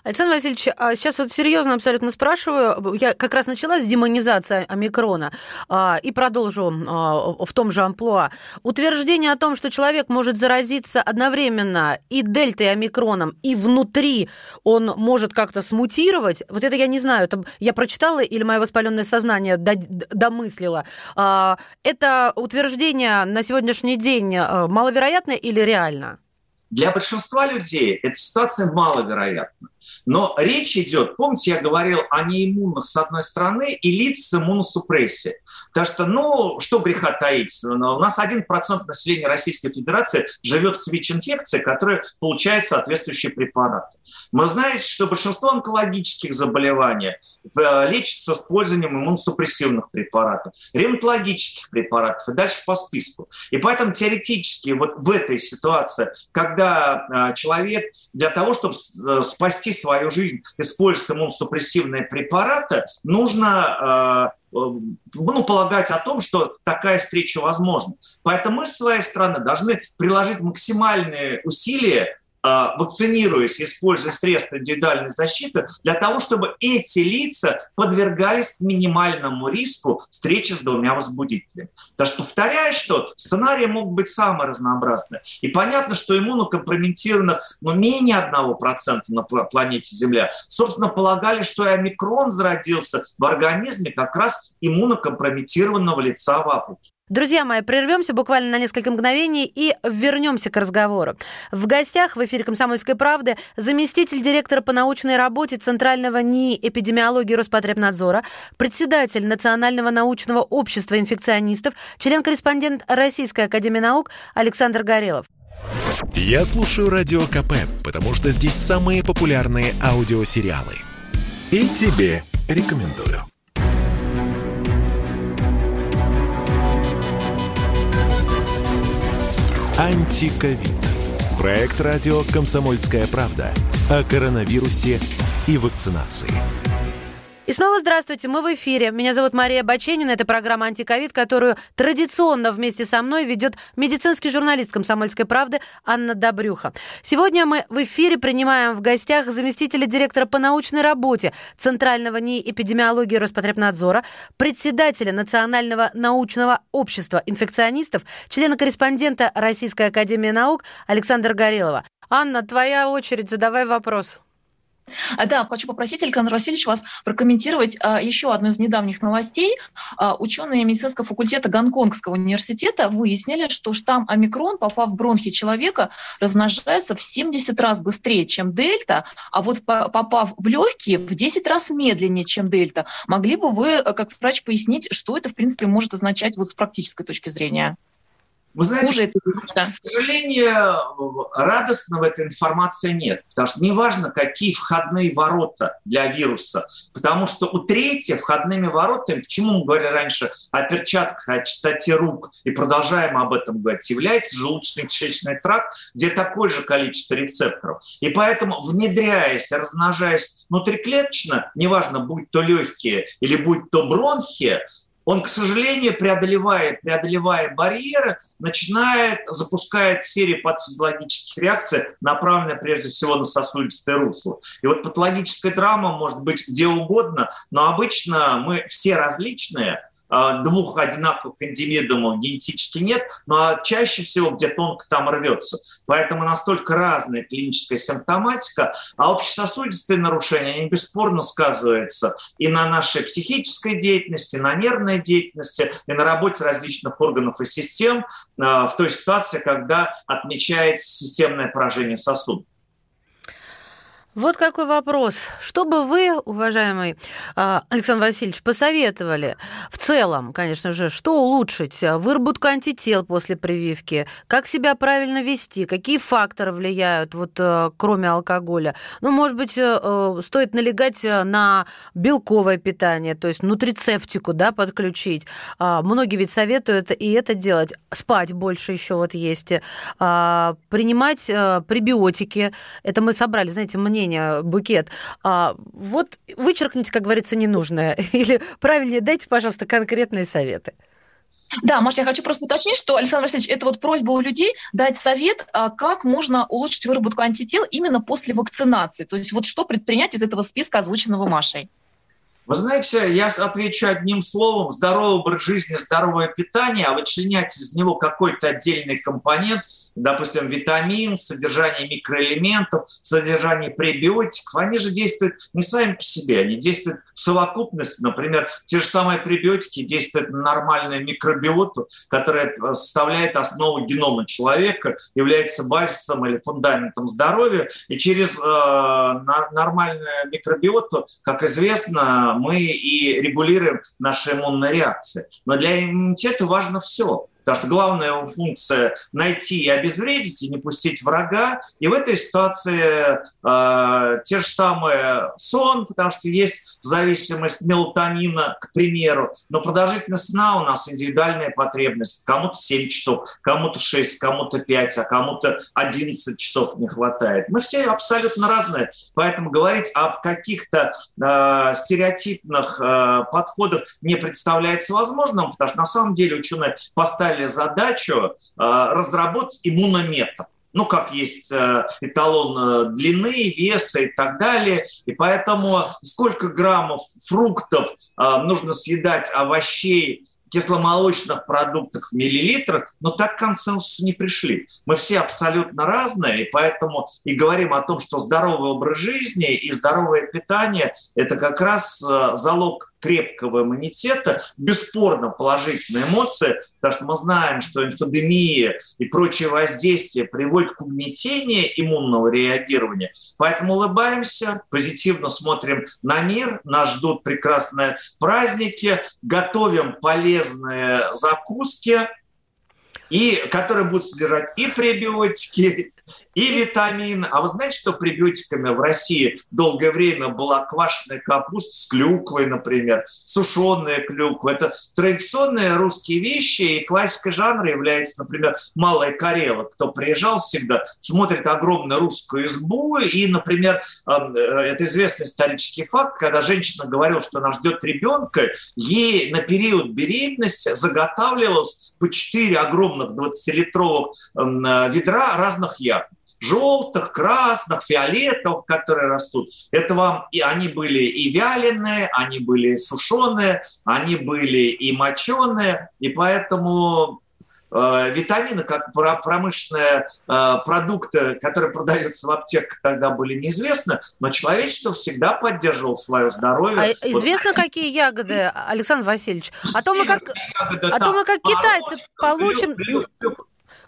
[0.03, 2.93] Александр Васильевич, а сейчас вот серьезно абсолютно спрашиваю.
[2.93, 5.33] Я как раз начала с демонизации омикрона
[5.67, 8.31] а, и продолжу а, в том же амплуа.
[8.63, 14.29] Утверждение о том, что человек может заразиться одновременно и дельтой, и омикроном, и внутри
[14.63, 19.03] он может как-то смутировать, вот это я не знаю, это я прочитала или мое воспаленное
[19.03, 20.85] сознание домыслило.
[21.15, 26.19] Это утверждение на сегодняшний день маловероятно или реально?
[26.69, 29.69] Для большинства людей эта ситуация маловероятна.
[30.05, 35.35] Но речь идет, помните, я говорил о неиммунных с одной стороны и лиц с иммуносупрессией.
[35.73, 38.43] Потому что, ну, что греха таить, у нас 1%
[38.85, 43.97] населения Российской Федерации живет с ВИЧ-инфекцией, которая получает соответствующие препараты.
[44.31, 47.13] Мы знаем, что большинство онкологических заболеваний
[47.57, 53.29] э, лечится с использованием иммуносупрессивных препаратов, ревматологических препаратов и дальше по списку.
[53.51, 59.71] И поэтому теоретически вот в этой ситуации, когда э, человек для того, чтобы э, спасти
[59.79, 64.79] свою жизнь, использует иммуносупрессивные препараты, нужно э, э,
[65.15, 67.93] ну, полагать о том, что такая встреча возможна.
[68.23, 75.95] Поэтому мы с своей стороны должны приложить максимальные усилия вакцинируясь, используя средства индивидуальной защиты, для
[75.95, 81.69] того, чтобы эти лица подвергались минимальному риску встречи с двумя возбудителями.
[81.91, 85.21] Потому что, повторяю, что сценарии могут быть самые разнообразные.
[85.41, 90.31] И понятно, что иммунокомпрометированных ну, менее 1% на планете Земля.
[90.47, 96.91] Собственно, полагали, что и омикрон зародился в организме как раз иммунокомпрометированного лица в Африке.
[97.09, 101.17] Друзья мои, прервемся буквально на несколько мгновений и вернемся к разговору.
[101.51, 108.23] В гостях в эфире «Комсомольской правды» заместитель директора по научной работе Центрального НИИ эпидемиологии Роспотребнадзора,
[108.57, 115.25] председатель Национального научного общества инфекционистов, член-корреспондент Российской академии наук Александр Горелов.
[116.13, 120.75] Я слушаю Радио КП, потому что здесь самые популярные аудиосериалы.
[121.49, 123.28] И тебе рекомендую.
[129.79, 130.59] Антиковид.
[131.37, 133.53] Проект радио «Комсомольская правда»
[133.89, 134.99] о коронавирусе
[135.47, 136.27] и вакцинации.
[137.49, 138.91] И снова здравствуйте, мы в эфире.
[138.91, 144.71] Меня зовут Мария Баченина, это программа «Антиковид», которую традиционно вместе со мной ведет медицинский журналист
[144.71, 146.73] «Комсомольской правды» Анна Добрюха.
[147.01, 153.15] Сегодня мы в эфире принимаем в гостях заместителя директора по научной работе Центрального НИИ эпидемиологии
[153.15, 154.03] Роспотребнадзора,
[154.37, 161.83] председателя Национального научного общества инфекционистов, члена-корреспондента Российской академии наук Александра Горелова.
[162.11, 164.21] Анна, твоя очередь, задавай вопрос.
[165.17, 169.55] А, да, хочу попросить, Александр Васильевич, вас прокомментировать а, еще одну из недавних новостей.
[169.97, 176.95] А, ученые медицинского факультета Гонконгского университета выяснили, что штамм омикрон, попав в бронхи человека, размножается
[176.95, 182.25] в 70 раз быстрее, чем дельта, а вот попав в легкие, в 10 раз медленнее,
[182.25, 182.85] чем дельта.
[183.07, 186.53] Могли бы вы, э, как врач, пояснить, что это, в принципе, может означать вот с
[186.53, 187.77] практической точки зрения?
[188.53, 193.23] Вы знаете, к сожалению, радостного этой информации нет.
[193.29, 196.65] Потому что неважно, какие входные ворота для вируса.
[196.93, 202.31] Потому что у третьих входными воротами, почему мы говорили раньше о перчатках, о чистоте рук,
[202.43, 207.81] и продолжаем об этом говорить, является желудочно-кишечный тракт, где такое же количество рецепторов.
[207.99, 214.59] И поэтому, внедряясь, размножаясь внутриклеточно, неважно, будь то легкие или будь то бронхи,
[215.09, 223.23] он, к сожалению, преодолевая, преодолевая барьеры, начинает, запускает серию патофизиологических реакций, направленных прежде всего на
[223.23, 224.39] сосудистое русло.
[224.61, 231.35] И вот патологическая драма может быть где угодно, но обычно мы все различные, двух одинаковых
[231.39, 235.57] индивидуумов генетически нет, но чаще всего где тонко там рвется.
[235.85, 243.79] Поэтому настолько разная клиническая симптоматика, а общесосудистые нарушения, они бесспорно сказываются и на нашей психической
[243.79, 248.05] деятельности, на нервной деятельности, и на работе различных органов и систем
[248.39, 252.45] а, в той ситуации, когда отмечается системное поражение сосудов.
[254.15, 255.27] Вот какой вопрос.
[255.39, 256.97] Что бы вы, уважаемый
[257.35, 259.37] а, Александр Васильевич, посоветовали
[259.69, 261.81] в целом, конечно же, что улучшить?
[261.81, 268.73] Выработку антител после прививки, как себя правильно вести, какие факторы влияют, вот э, кроме алкоголя?
[269.01, 275.27] Ну, может быть, э, э, стоит налегать на белковое питание, то есть нутрицептику, да, подключить.
[275.59, 277.73] А, многие ведь советуют и это делать.
[277.91, 279.53] Спать больше еще вот есть.
[279.99, 282.51] А, принимать пребиотики.
[282.81, 284.89] Это мы собрали, знаете, мнение мнение, букет.
[285.23, 287.97] А, вот вычеркните, как говорится, ненужное.
[288.11, 290.73] Или правильнее дайте, пожалуйста, конкретные советы.
[291.63, 294.97] Да, Маша, я хочу просто уточнить, что, Александр Васильевич, это вот просьба у людей дать
[294.97, 299.03] совет, а, как можно улучшить выработку антител именно после вакцинации.
[299.03, 301.69] То есть вот что предпринять из этого списка, озвученного Машей?
[302.49, 304.71] Вы знаете, я отвечу одним словом.
[304.71, 309.61] Здоровый образ жизни, здоровое питание, а вычленять из него какой-то отдельный компонент,
[309.93, 317.01] допустим, витамин, содержание микроэлементов, содержание пребиотиков, они же действуют не сами по себе, они действуют
[317.13, 318.01] в совокупности.
[318.01, 325.65] Например, те же самые пребиотики действуют на нормальную микробиоту, которая составляет основу генома человека, является
[325.65, 327.69] базисом или фундаментом здоровья.
[327.89, 328.41] И через э,
[329.51, 335.25] нормальную микробиоту, как известно, мы и регулируем наши иммунные реакции.
[335.45, 337.27] Но для иммунитета важно все.
[337.49, 341.61] Потому что главная его функция– найти и обезвредить, и не пустить врага.
[341.79, 348.71] И в этой ситуации э, те же самые сон, потому что есть зависимость мелатонина, к
[348.71, 349.33] примеру.
[349.49, 352.23] Но продолжительность сна у нас индивидуальная потребность.
[352.23, 357.49] Кому-то 7 часов, кому-то 6, кому-то 5, а кому-то 11 часов не хватает.
[357.49, 358.91] Мы все абсолютно разные.
[359.15, 366.13] Поэтому говорить об каких-то э, стереотипных э, подходах не представляется возможным, потому что на самом
[366.13, 373.51] деле ученые поставили поставили задачу э, разработать иммунометр ну, как есть э, эталон э, длины,
[373.57, 374.85] веса и так далее.
[375.07, 383.39] И поэтому сколько граммов фруктов нужно съедать овощей кисломолочных продуктах в миллилитрах, но так к
[383.39, 384.67] консенсусу не пришли.
[384.85, 389.71] Мы все абсолютно разные, и поэтому и говорим о том, что здоровый образ жизни и
[389.71, 397.61] здоровое питание– это как раз залог крепкого иммунитета, бесспорно положительные эмоции, потому что мы знаем,
[397.61, 403.11] что инфодемия и прочие воздействия приводят к угнетению иммунного реагирования.
[403.37, 412.07] Поэтому улыбаемся, позитивно смотрим на мир, нас ждут прекрасные праздники, готовим полезные закуски,
[413.09, 415.93] и которые будут содержать и пребиотики,
[416.33, 417.27] и витамин.
[417.29, 423.03] А вы знаете, что пребиотиками в России долгое время была квашеная капуста с клюквой, например,
[423.07, 424.51] сушеная клюква.
[424.51, 429.63] Это традиционные русские вещи, и классика жанра является, например, «Малая Карела».
[429.65, 436.17] Кто приезжал всегда, смотрит огромную русскую избу, и, например, эм, э, это известный исторический факт,
[436.19, 443.11] когда женщина говорила, что она ждет ребенка, ей на период беременности заготавливалось по 4 огромных
[443.11, 445.98] 20-литровых эм, э, ведра разных ягод
[446.39, 449.49] желтых, красных, фиолетовых, которые растут.
[449.71, 456.09] Это вам и они были и вяленые, они были сушеные, они были и моченые, и
[456.09, 457.21] поэтому
[457.71, 464.93] э, витамины, как промышленные э, продукты, которые продаются в аптеках, тогда были неизвестны, но человечество
[464.93, 466.79] всегда поддерживало свое здоровье.
[466.79, 469.51] А известно, какие ягоды, Александр Васильевич?
[469.75, 470.21] А то мы как,
[470.59, 472.75] ягоды, а то мы как китайцы получим...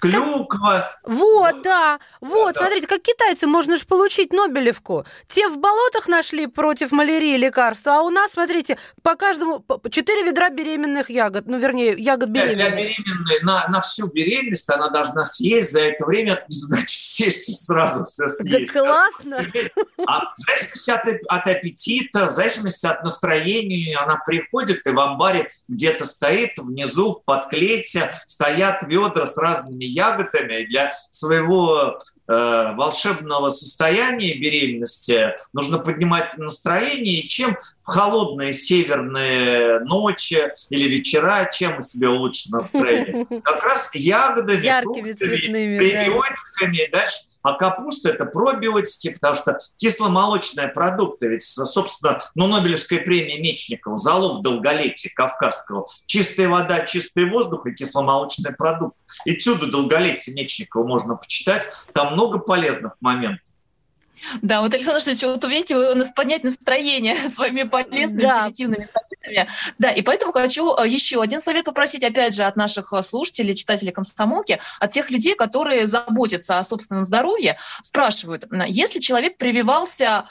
[0.01, 0.97] Клюква.
[1.05, 1.99] Вот, да.
[2.21, 2.61] Вот, да.
[2.61, 5.05] смотрите, как китайцы, можно же получить Нобелевку.
[5.27, 9.63] Те в болотах нашли против малярии лекарства, а у нас, смотрите, по каждому...
[9.91, 11.45] Четыре ведра беременных ягод.
[11.45, 12.55] Ну, вернее, ягод беременных.
[12.55, 17.53] Для беременной, на, на всю беременность она должна съесть за это время, значит, сесть и
[17.53, 18.73] сразу все съесть.
[18.73, 19.45] Да классно.
[20.07, 25.47] А в зависимости от, от аппетита, в зависимости от настроения, она приходит и в амбаре
[25.67, 34.33] где-то стоит внизу в подклете, стоят ведра с разными ягодами для своего э, волшебного состояния
[34.37, 42.51] беременности нужно поднимать настроение, чем в холодные северные ночи или вечера, чем у себя улучшить
[42.51, 43.25] настроение?
[43.43, 45.77] Как раз ягодами, Яркими, фруктами, цветными,
[46.91, 46.99] да.
[46.99, 53.97] дальше а капуста– это пробиотики, потому что кисломолочные продукты, ведь, собственно, ну, Нобелевская премия Мечникова,
[53.97, 58.97] залог долголетия кавказского, чистая вода, чистый воздух и кисломолочные продукты.
[59.25, 63.45] И чудо долголетия Мечникова можно почитать, там много полезных моментов.
[64.41, 68.41] Да, вот, Александр Александрович, вот увидите, вы у нас поднять настроение своими полезными, да.
[68.41, 69.49] позитивными советами.
[69.77, 73.55] Да, и поэтому хочу э, еще один совет попросить, опять же, от наших э, слушателей,
[73.55, 80.25] читателей комсомолки, от тех людей, которые заботятся о собственном здоровье, спрашивают, если человек прививался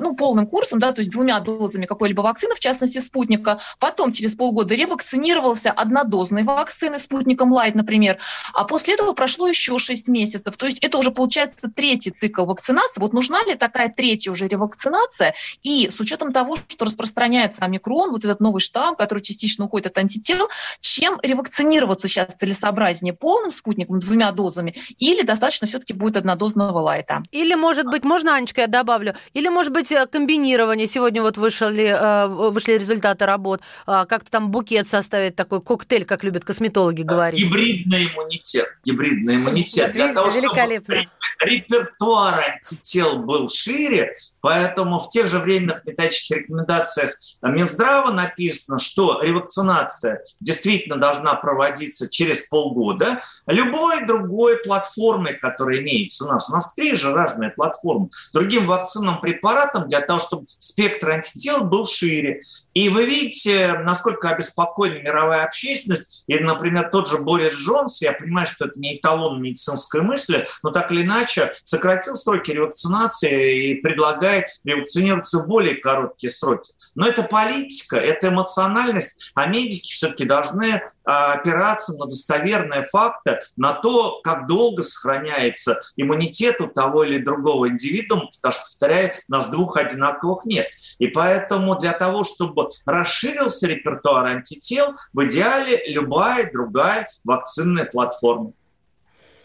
[0.00, 4.36] ну, полным курсом, да, то есть двумя дозами какой-либо вакцины, в частности, спутника, потом через
[4.36, 8.18] полгода ревакцинировался однодозной вакцины, спутником Лайт, например,
[8.54, 13.00] а после этого прошло еще 6 месяцев, то есть это уже получается третий цикл вакцинации.
[13.00, 15.34] Вот нужна ли такая третья уже ревакцинация?
[15.62, 19.98] И с учетом того, что распространяется омикрон, вот этот новый штамм, который частично уходит от
[19.98, 20.48] антител,
[20.80, 23.14] чем ревакцинироваться сейчас целесообразнее?
[23.14, 27.22] Полным спутником, двумя дозами, или достаточно все-таки будет однодозного лайта?
[27.30, 30.86] Или, может быть, можно, Анечка, я добавлю, или, может быть, э, комбинирование.
[30.86, 33.60] Сегодня вот вышли, э, вышли результаты работ.
[33.86, 37.40] А, как-то там букет составить, такой коктейль, как любят косметологи говорить.
[37.40, 38.68] Гибридный иммунитет.
[38.84, 39.92] Гибридный иммунитет.
[39.92, 40.94] Для того, великолепно.
[40.94, 41.08] Чтобы
[41.44, 50.22] репертуар антител был шире, поэтому в тех же временных методических рекомендациях Минздрава написано, что ревакцинация
[50.40, 53.20] действительно должна проводиться через полгода.
[53.46, 59.20] Любой другой платформой, которая имеется у нас, у нас три же разные платформы, другим вакцинным
[59.20, 62.42] препаратам для того, чтобы спектр антител был шире.
[62.74, 66.24] И вы видите, насколько обеспокоена мировая общественность.
[66.26, 70.70] И, например, тот же Борис Джонс, я понимаю, что это не эталон медицинской мысли, но
[70.70, 76.72] так или иначе сократил сроки ревакцинации и предлагает ревакцинироваться в более короткие сроки.
[76.94, 83.74] Но это политика, это эмоциональность, а медики все-таки должны а, опираться на достоверные факты, на
[83.74, 89.76] то, как долго сохраняется иммунитет у того или другого индивидуума, потому что, повторяю, нас двух
[89.76, 90.66] одинаковых нет.
[90.98, 98.52] И поэтому для того, чтобы расширился репертуар антител, в идеале любая другая вакцинная платформа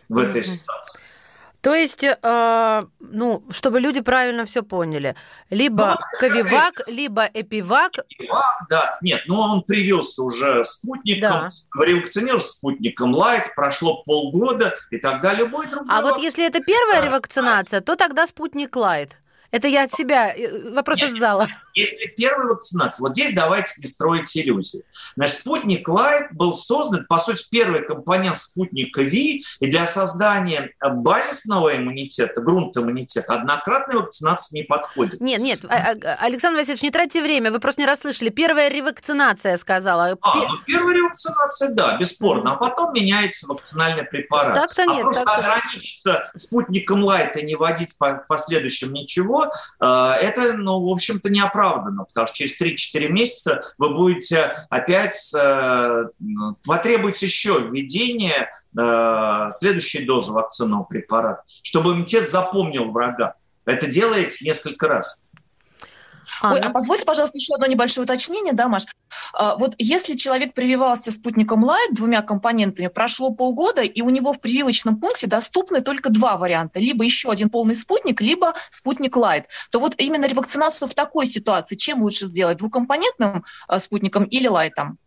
[0.09, 0.99] в этой ситуации.
[1.61, 5.15] То есть, э, ну, чтобы люди правильно все поняли,
[5.49, 7.93] либо ну, Ковивак, либо Эпивак.
[8.07, 8.97] Эпивак, да.
[9.01, 11.85] Нет, ну он привился уже спутником, да.
[11.85, 15.87] ревакцинировал спутником Лайт, прошло полгода, и тогда любой другой.
[15.89, 19.17] А вот если это первая ревакцинация, то тогда спутник Лайт.
[19.51, 20.33] Это я от себя.
[20.35, 21.47] Э, вопрос Нет, из зала.
[21.73, 24.83] Если первая вакцинация, вот здесь давайте не строить иллюзии.
[25.15, 31.77] Значит, спутник Лайт был создан, по сути, первый компонент спутника V, и для создания базисного
[31.77, 35.21] иммунитета, грунт иммунитета, однократная вакцинация не подходит.
[35.21, 38.29] Нет, нет, а, а, Александр Васильевич, не тратьте время, вы просто не расслышали.
[38.29, 40.17] Первая ревакцинация, сказала.
[40.21, 44.55] А, ну первая ревакцинация, да, бесспорно, а потом меняется вакцинальный препарат.
[44.55, 45.01] Так-то а нет.
[45.03, 50.91] просто так ограничиться спутником Лайт и не вводить по последующим ничего, ничего, это, ну, в
[50.91, 55.33] общем-то, не оправдано, потому что через 3-4 месяца вы будете опять
[56.65, 58.49] потребуется еще введение
[59.51, 63.35] следующей дозы вакцинного препарата, чтобы иммунитет запомнил врага.
[63.65, 65.23] Это делается несколько раз.
[66.41, 68.85] А, Ой, а позвольте, пожалуйста, еще одно небольшое уточнение, да, Маш?
[69.33, 74.39] А, вот если человек прививался спутником Лайт двумя компонентами, прошло полгода, и у него в
[74.39, 79.79] прививочном пункте доступны только два варианта, либо еще один полный спутник, либо спутник Лайт, то
[79.79, 84.97] вот именно ревакцинацию в такой ситуации чем лучше сделать, двухкомпонентным а, спутником или Лайтом?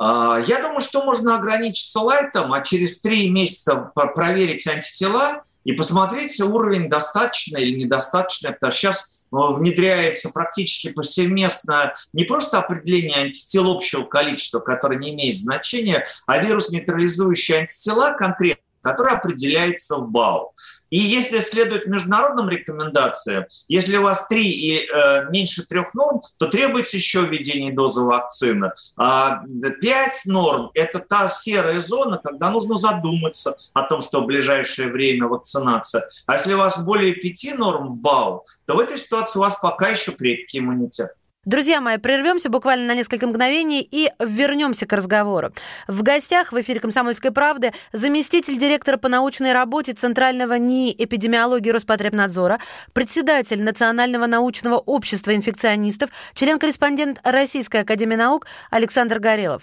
[0.00, 6.40] А, я думаю, что можно ограничиться лайтом, а через три месяца проверить антитела и посмотреть
[6.40, 13.72] уровень достаточно или недостаточно, потому что сейчас э, внедряется практически повсеместно не просто определение антител
[13.72, 20.52] общего количества, которое не имеет значения, а вирус-нейтрализующие антитела конкретно, который определяется в БАУ.
[20.90, 26.46] И если следует международным рекомендациям, если у вас три и э, меньше трех норм, то
[26.46, 28.72] требуется еще введение дозы вакцины.
[28.96, 29.42] А
[29.80, 35.28] пять норм– это та серая зона, когда нужно задуматься о том, что в ближайшее время
[35.28, 36.08] вакцинация.
[36.26, 39.56] А если у вас более пяти норм в БАУ, то в этой ситуации у вас
[39.56, 41.10] пока еще крепкий иммунитет.
[41.48, 45.50] Друзья мои, прервемся буквально на несколько мгновений и вернемся к разговору.
[45.86, 52.60] В гостях в эфире «Комсомольской правды» заместитель директора по научной работе Центрального НИИ эпидемиологии Роспотребнадзора,
[52.92, 59.62] председатель Национального научного общества инфекционистов, член-корреспондент Российской академии наук Александр Горелов.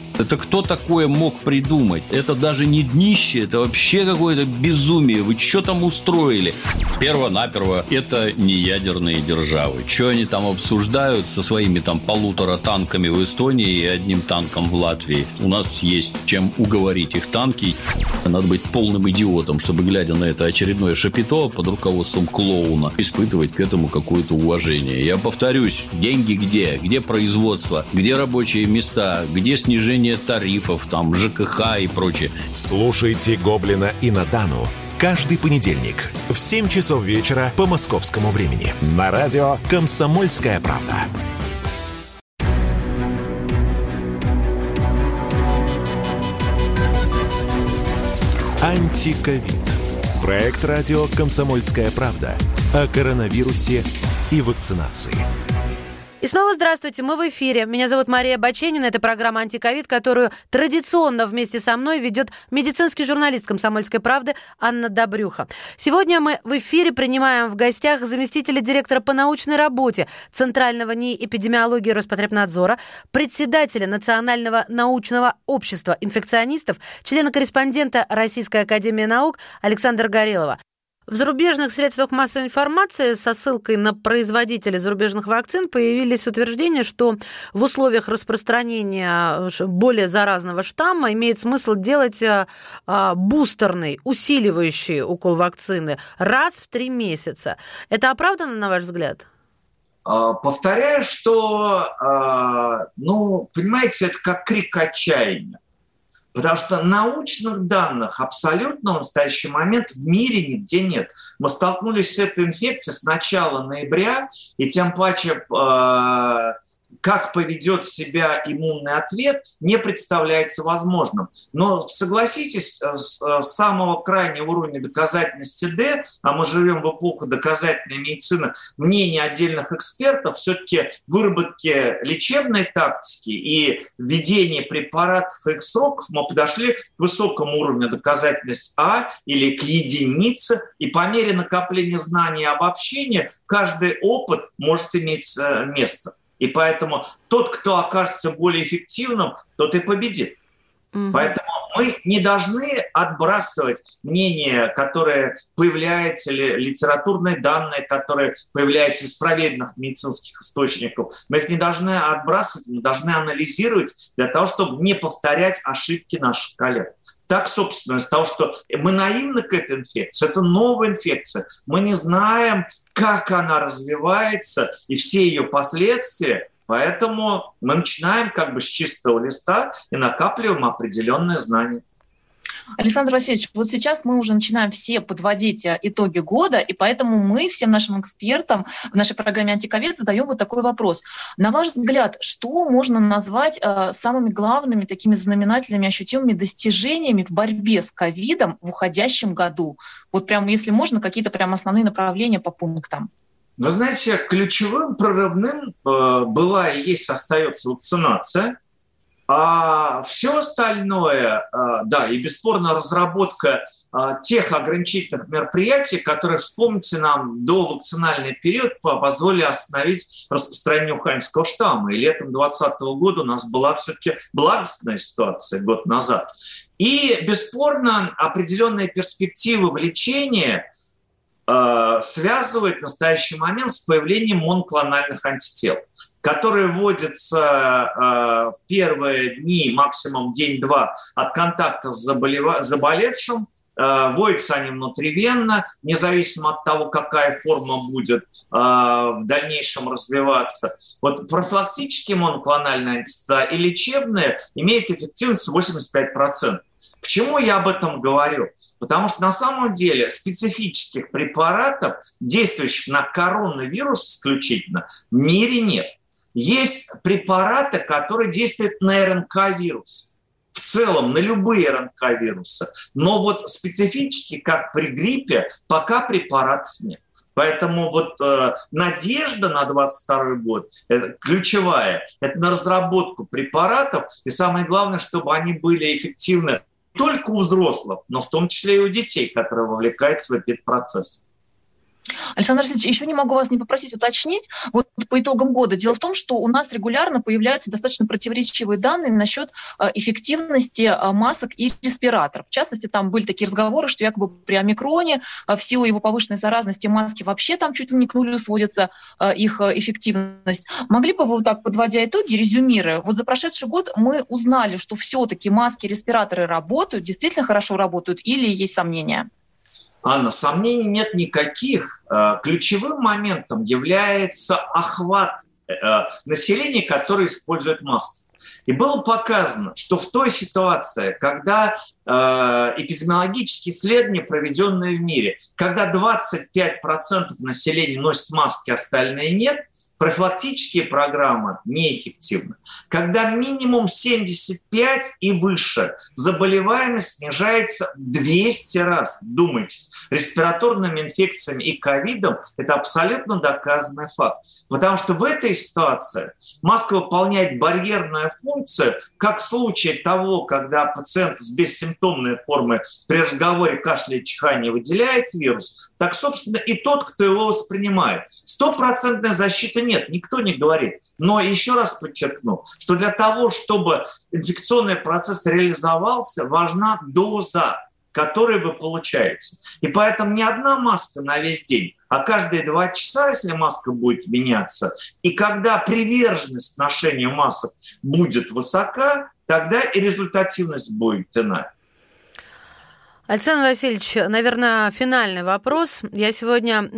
[0.21, 2.03] Это кто такое мог придумать?
[2.11, 5.23] Это даже не днище, это вообще какое-то безумие.
[5.23, 6.53] Вы что там устроили?
[6.99, 9.83] Перво-наперво, это не ядерные державы.
[9.87, 14.75] Что они там обсуждают со своими там полутора танками в Эстонии и одним танком в
[14.75, 15.25] Латвии?
[15.41, 17.75] У нас есть чем уговорить их танки.
[18.25, 23.59] Надо быть полным идиотом, чтобы, глядя на это очередное шапито под руководством клоуна, испытывать к
[23.59, 25.03] этому какое-то уважение.
[25.03, 26.79] Я повторюсь, деньги где?
[26.81, 27.85] Где производство?
[27.91, 29.25] Где рабочие места?
[29.33, 32.31] Где снижение снижение тарифов, там, ЖКХ и прочее.
[32.53, 39.57] Слушайте «Гоблина» и «Надану» каждый понедельник в 7 часов вечера по московскому времени на радио
[39.69, 40.93] «Комсомольская правда».
[48.61, 49.43] Антиковид.
[50.21, 52.37] Проект радио «Комсомольская правда»
[52.75, 53.83] о коронавирусе
[54.29, 55.15] и вакцинации.
[56.21, 57.65] И снова здравствуйте, мы в эфире.
[57.65, 58.85] Меня зовут Мария Баченина.
[58.85, 65.47] Это программа «Антиковид», которую традиционно вместе со мной ведет медицинский журналист «Комсомольской правды» Анна Добрюха.
[65.77, 71.89] Сегодня мы в эфире принимаем в гостях заместителя директора по научной работе Центрального НИИ эпидемиологии
[71.89, 72.77] Роспотребнадзора,
[73.09, 80.59] председателя Национального научного общества инфекционистов, члена-корреспондента Российской академии наук Александра Горелова.
[81.11, 87.17] В зарубежных средствах массовой информации со ссылкой на производителей зарубежных вакцин появились утверждения, что
[87.51, 92.47] в условиях распространения более заразного штамма имеет смысл делать а,
[92.87, 97.57] а, бустерный, усиливающий укол вакцины раз в три месяца.
[97.89, 99.27] Это оправдано, на ваш взгляд?
[100.05, 101.89] А, повторяю, что,
[102.95, 105.59] ну, понимаете, это как крик отчаяния.
[106.33, 111.11] Потому что научных данных абсолютно в настоящий момент в мире нигде нет.
[111.39, 116.53] Мы столкнулись с этой инфекцией с начала ноября, и тем паче э,
[117.01, 121.29] как поведет себя иммунный ответ, не представляется возможным.
[121.51, 127.25] Но согласитесь, э, с э, самого крайнего уровня доказательности D, а мы живем в эпоху
[127.25, 136.05] доказательной медицины, мнение отдельных экспертов, все-таки выработки лечебной тактики и введение препаратов и их сроков
[136.09, 142.43] мы подошли к высокому уровню доказательности А или к единице, и по мере накопления знаний
[142.43, 146.13] и обобщения каждый опыт может иметь э, место.
[146.41, 150.39] И поэтому тот, кто окажется более эффективным, тот и победит.
[150.93, 151.11] Угу.
[151.13, 159.77] Поэтому мы не должны отбрасывать мнение, которое появляется, или литературные данные, которые появляются из проверенных
[159.77, 161.13] медицинских источников.
[161.29, 166.57] Мы их не должны отбрасывать, мы должны анализировать для того, чтобы не повторять ошибки наших
[166.57, 166.93] коллег.
[167.27, 171.93] Так, собственно, из того, что мы наивны к этой инфекции, это новая инфекция, мы не
[171.93, 179.19] знаем, как она развивается и все ее последствия, Поэтому мы начинаем как бы с чистого
[179.19, 181.81] листа и накапливаем определенные знания.
[182.77, 187.49] Александр Васильевич, вот сейчас мы уже начинаем все подводить э, итоги года, и поэтому мы
[187.49, 191.03] всем нашим экспертам в нашей программе «Антиковед» задаем вот такой вопрос.
[191.35, 197.81] На ваш взгляд, что можно назвать э, самыми главными такими знаменательными, ощутимыми достижениями в борьбе
[197.81, 199.77] с ковидом в уходящем году?
[200.13, 203.11] Вот прям, если можно, какие-то прям основные направления по пунктам.
[203.61, 208.59] Вы знаете, ключевым прорывным э, была и есть остается вакцинация–
[209.33, 217.45] а все остальное, а, да, и бесспорно разработка а, тех ограничительных мероприятий, которые, вспомните нам,
[217.45, 221.93] до вакцинальный период позволили остановить распространение уханьского штамма.
[221.93, 226.29] И летом 2020 года у нас была все-таки благостная ситуация год назад.
[226.77, 230.61] И, бесспорно, определенные перспективы в лечении
[231.51, 235.77] э, связывают в настоящий момент с появлением моноклональных антител
[236.21, 237.99] которые вводятся э,
[238.51, 242.63] в первые дни, максимум день-два от контакта с заболев...
[242.63, 243.47] заболевшим,
[243.77, 250.75] вводятся они внутривенно, независимо от того, какая форма будет э, в дальнейшем развиваться.
[251.01, 256.59] Вот профилактические моноклональные антитела и лечебные имеют эффективность 85%.
[257.01, 258.49] Почему я об этом говорю?
[258.79, 265.87] Потому что на самом деле специфических препаратов, действующих на коронавирус исключительно, в мире нет.
[266.33, 270.10] Есть препараты, которые действуют на РНК-вирус.
[270.61, 272.67] В целом на любые РНК-вирусы.
[272.93, 276.99] Но вот специфически, как при гриппе, пока препаратов нет.
[277.33, 282.05] Поэтому вот э, надежда на 22 год это ключевая.
[282.19, 284.05] Это на разработку препаратов.
[284.25, 286.61] И самое главное, чтобы они были эффективны
[286.93, 290.63] не только у взрослых, но в том числе и у детей, которые вовлекаются в этот
[290.63, 291.23] процесс.
[292.35, 294.49] Александр Васильевич, еще не могу вас не попросить уточнить.
[294.73, 295.75] Вот по итогам года.
[295.75, 301.11] Дело в том, что у нас регулярно появляются достаточно противоречивые данные насчет э, эффективности э,
[301.11, 302.47] масок и респираторов.
[302.47, 306.37] В частности, там были такие разговоры, что якобы при омикроне э, в силу его повышенной
[306.37, 308.89] заразности маски вообще там чуть ли не к нулю сводится
[309.35, 310.67] их эффективность.
[310.89, 314.95] Могли бы вы вот так, подводя итоги, резюмируя, вот за прошедший год мы узнали, что
[314.95, 319.29] все-таки маски, респираторы работают, действительно хорошо работают или есть сомнения?
[320.03, 322.03] Анна, сомнений нет никаких.
[322.09, 325.73] Э, ключевым моментом является охват э,
[326.25, 328.25] населения, которое использует маски.
[328.65, 332.11] И было показано, что в той ситуации, когда э,
[332.77, 336.71] эпидемиологические исследования, проведенные в мире, когда 25%
[337.39, 339.65] населения носит маски, остальные нет,
[340.01, 342.55] профилактические программы неэффективны.
[342.87, 349.19] Когда минимум 75 и выше заболеваемость снижается в 200 раз.
[349.21, 354.43] Думайтесь, респираторными инфекциями и ковидом это абсолютно доказанный факт.
[354.69, 356.31] Потому что в этой ситуации
[356.63, 363.77] маска выполняет барьерную функцию, как в случае того, когда пациент с бессимптомной формой при разговоре
[363.77, 368.23] кашля и чихания выделяет вирус, так, собственно, и тот, кто его воспринимает.
[368.27, 370.95] Стопроцентной защиты нет, никто не говорит.
[371.19, 377.77] Но еще раз подчеркну, что для того, чтобы инфекционный процесс реализовался, важна доза
[378.13, 379.55] который вы получаете.
[379.79, 384.27] И поэтому не одна маска на весь день, а каждые два часа, если маска будет
[384.27, 387.71] меняться, и когда приверженность ношению масок
[388.01, 391.73] будет высока, тогда и результативность будет иная.
[393.31, 396.01] Александр Васильевич, наверное, финальный вопрос.
[396.11, 396.89] Я сегодня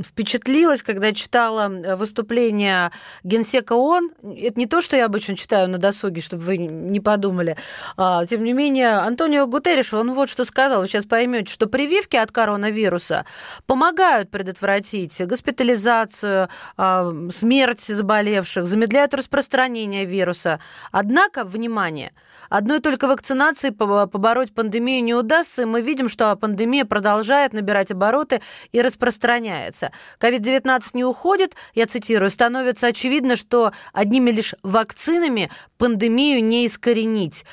[0.00, 2.92] впечатлилась, когда читала выступление
[3.24, 4.10] генсека ООН.
[4.36, 7.56] Это не то, что я обычно читаю на досуге, чтобы вы не подумали.
[7.96, 10.80] А, тем не менее, Антонио Гутерриш, он вот что сказал.
[10.80, 13.24] Вы сейчас поймете, что прививки от коронавируса
[13.66, 20.60] помогают предотвратить госпитализацию, э, смерть заболевших, замедляют распространение вируса.
[20.90, 22.12] Однако, внимание,
[22.48, 28.40] одной только вакцинации побороть пандемию не удастся удастся, мы видим, что пандемия продолжает набирать обороты
[28.72, 29.81] и распространяется.
[30.20, 37.44] COVID-19 не уходит, я цитирую, становится очевидно, что одними лишь вакцинами пандемию не искоренить.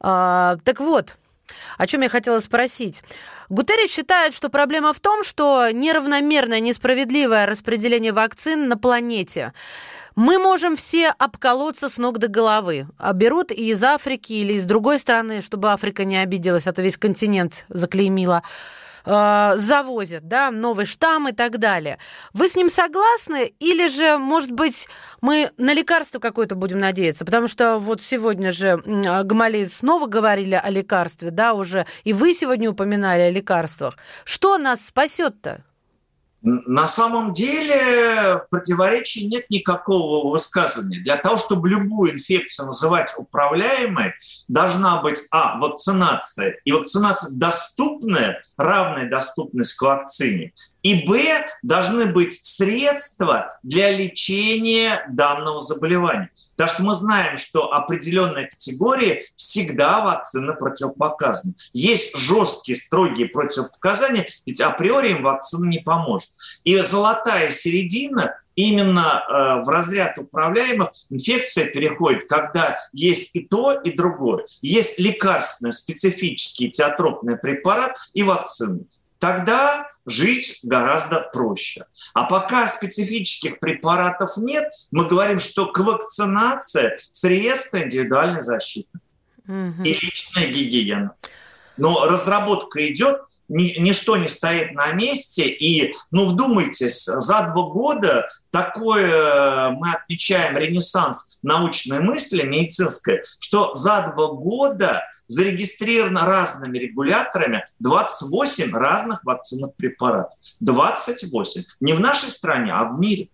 [0.00, 1.16] А, так вот,
[1.76, 3.02] о чем я хотела спросить.
[3.48, 9.52] Гутеррич считает, что проблема в том, что неравномерное, несправедливое распределение вакцин на планете.
[10.14, 12.88] Мы можем все обколоться с ног до головы.
[12.98, 16.82] А берут и из Африки или из другой страны, чтобы Африка не обиделась, а то
[16.82, 18.42] весь континент заклеймила
[19.04, 21.98] э, завозят, да, новый штамм и так далее.
[22.32, 23.52] Вы с ним согласны?
[23.58, 24.88] Или же, может быть,
[25.20, 27.24] мы на лекарство какое-то будем надеяться?
[27.24, 32.70] Потому что вот сегодня же Гамалей снова говорили о лекарстве, да, уже, и вы сегодня
[32.70, 33.96] упоминали о лекарствах.
[34.24, 35.64] Что нас спасет-то?
[36.40, 41.00] На самом деле противоречий нет никакого высказывания.
[41.00, 44.12] Для того, чтобы любую инфекцию называть управляемой,
[44.46, 50.52] должна быть, а, вакцинация, и вакцинация доступная, равная доступность к вакцине,
[50.88, 56.30] и Б, должны быть средства для лечения данного заболевания.
[56.56, 61.52] Потому что мы знаем, что определенные категории всегда вакцина противопоказана.
[61.74, 66.30] Есть жесткие, строгие противопоказания, ведь априори им вакцина не поможет.
[66.64, 73.92] И золотая середина именно э, в разряд управляемых инфекция переходит, когда есть и то, и
[73.92, 74.46] другое.
[74.62, 78.80] Есть лекарственный специфический теотропный препарат и вакцина
[79.18, 81.84] тогда жить гораздо проще.
[82.14, 88.98] А пока специфических препаратов нет, мы говорим, что к вакцинации средства индивидуальной защиты
[89.46, 89.82] угу.
[89.84, 91.14] и личная гигиена.
[91.76, 95.48] Но разработка идет, ничто не стоит на месте.
[95.48, 103.74] И, ну, вдумайтесь, за два года такое э, мы отмечаем ренессанс научной мысли, медицинской, что
[103.74, 110.38] за два года зарегистрировано разными регуляторами 28 разных вакцинных препаратов.
[110.60, 111.62] 28.
[111.80, 113.28] Не в нашей стране, а в мире.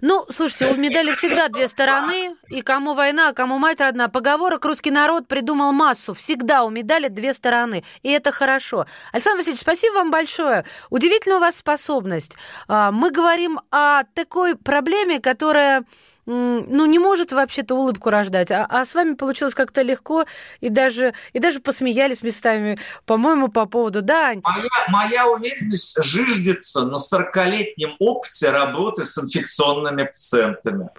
[0.00, 4.08] Ну, слушайте, у медали всегда две стороны, и кому война, а кому мать родна.
[4.08, 6.14] Поговорок русский народ придумал массу.
[6.14, 8.86] Всегда у медали две стороны, и это хорошо.
[9.12, 10.64] Александр Васильевич, спасибо вам большое.
[10.90, 12.36] Удивительная у вас способность.
[12.68, 15.84] А, мы говорим о такой проблеме, которая
[16.26, 18.50] ну, не может вообще-то улыбку рождать.
[18.50, 20.26] А, а с вами получилось как-то легко,
[20.60, 24.02] и даже, и даже посмеялись местами, по-моему, по поводу...
[24.02, 30.90] Да, моя, моя уверенность жиждется на 40-летнем опыте работы с инфекционными пациентами,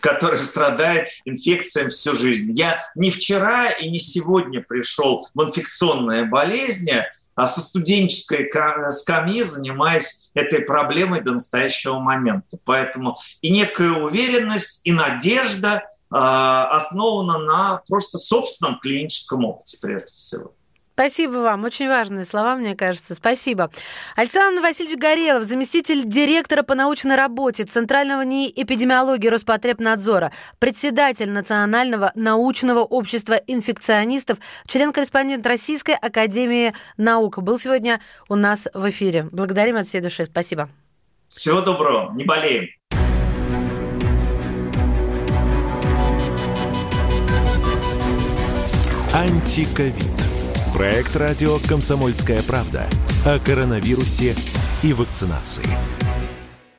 [0.00, 2.52] которые страдают инфекциями всю жизнь.
[2.56, 7.04] Я не вчера и не сегодня пришел в инфекционные болезни,
[7.44, 8.50] со студенческой
[8.90, 12.56] скамьи занимаясь этой проблемой до настоящего момента.
[12.64, 20.55] Поэтому и некая уверенность, и надежда а, основана на просто собственном клиническом опыте прежде всего.
[20.96, 21.64] Спасибо вам.
[21.64, 23.14] Очень важные слова, мне кажется.
[23.14, 23.70] Спасибо.
[24.16, 32.80] Александр Васильевич Горелов, заместитель директора по научной работе Центрального НИИ эпидемиологии Роспотребнадзора, председатель Национального научного
[32.80, 37.42] общества инфекционистов, член-корреспондент Российской академии наук.
[37.42, 39.28] Был сегодня у нас в эфире.
[39.30, 40.24] Благодарим от всей души.
[40.24, 40.70] Спасибо.
[41.28, 42.14] Всего доброго.
[42.14, 42.68] Не болеем.
[49.12, 50.15] Антиковид.
[50.76, 52.86] Проект радио «Комсомольская правда»
[53.24, 54.36] о коронавирусе
[54.82, 55.64] и вакцинации.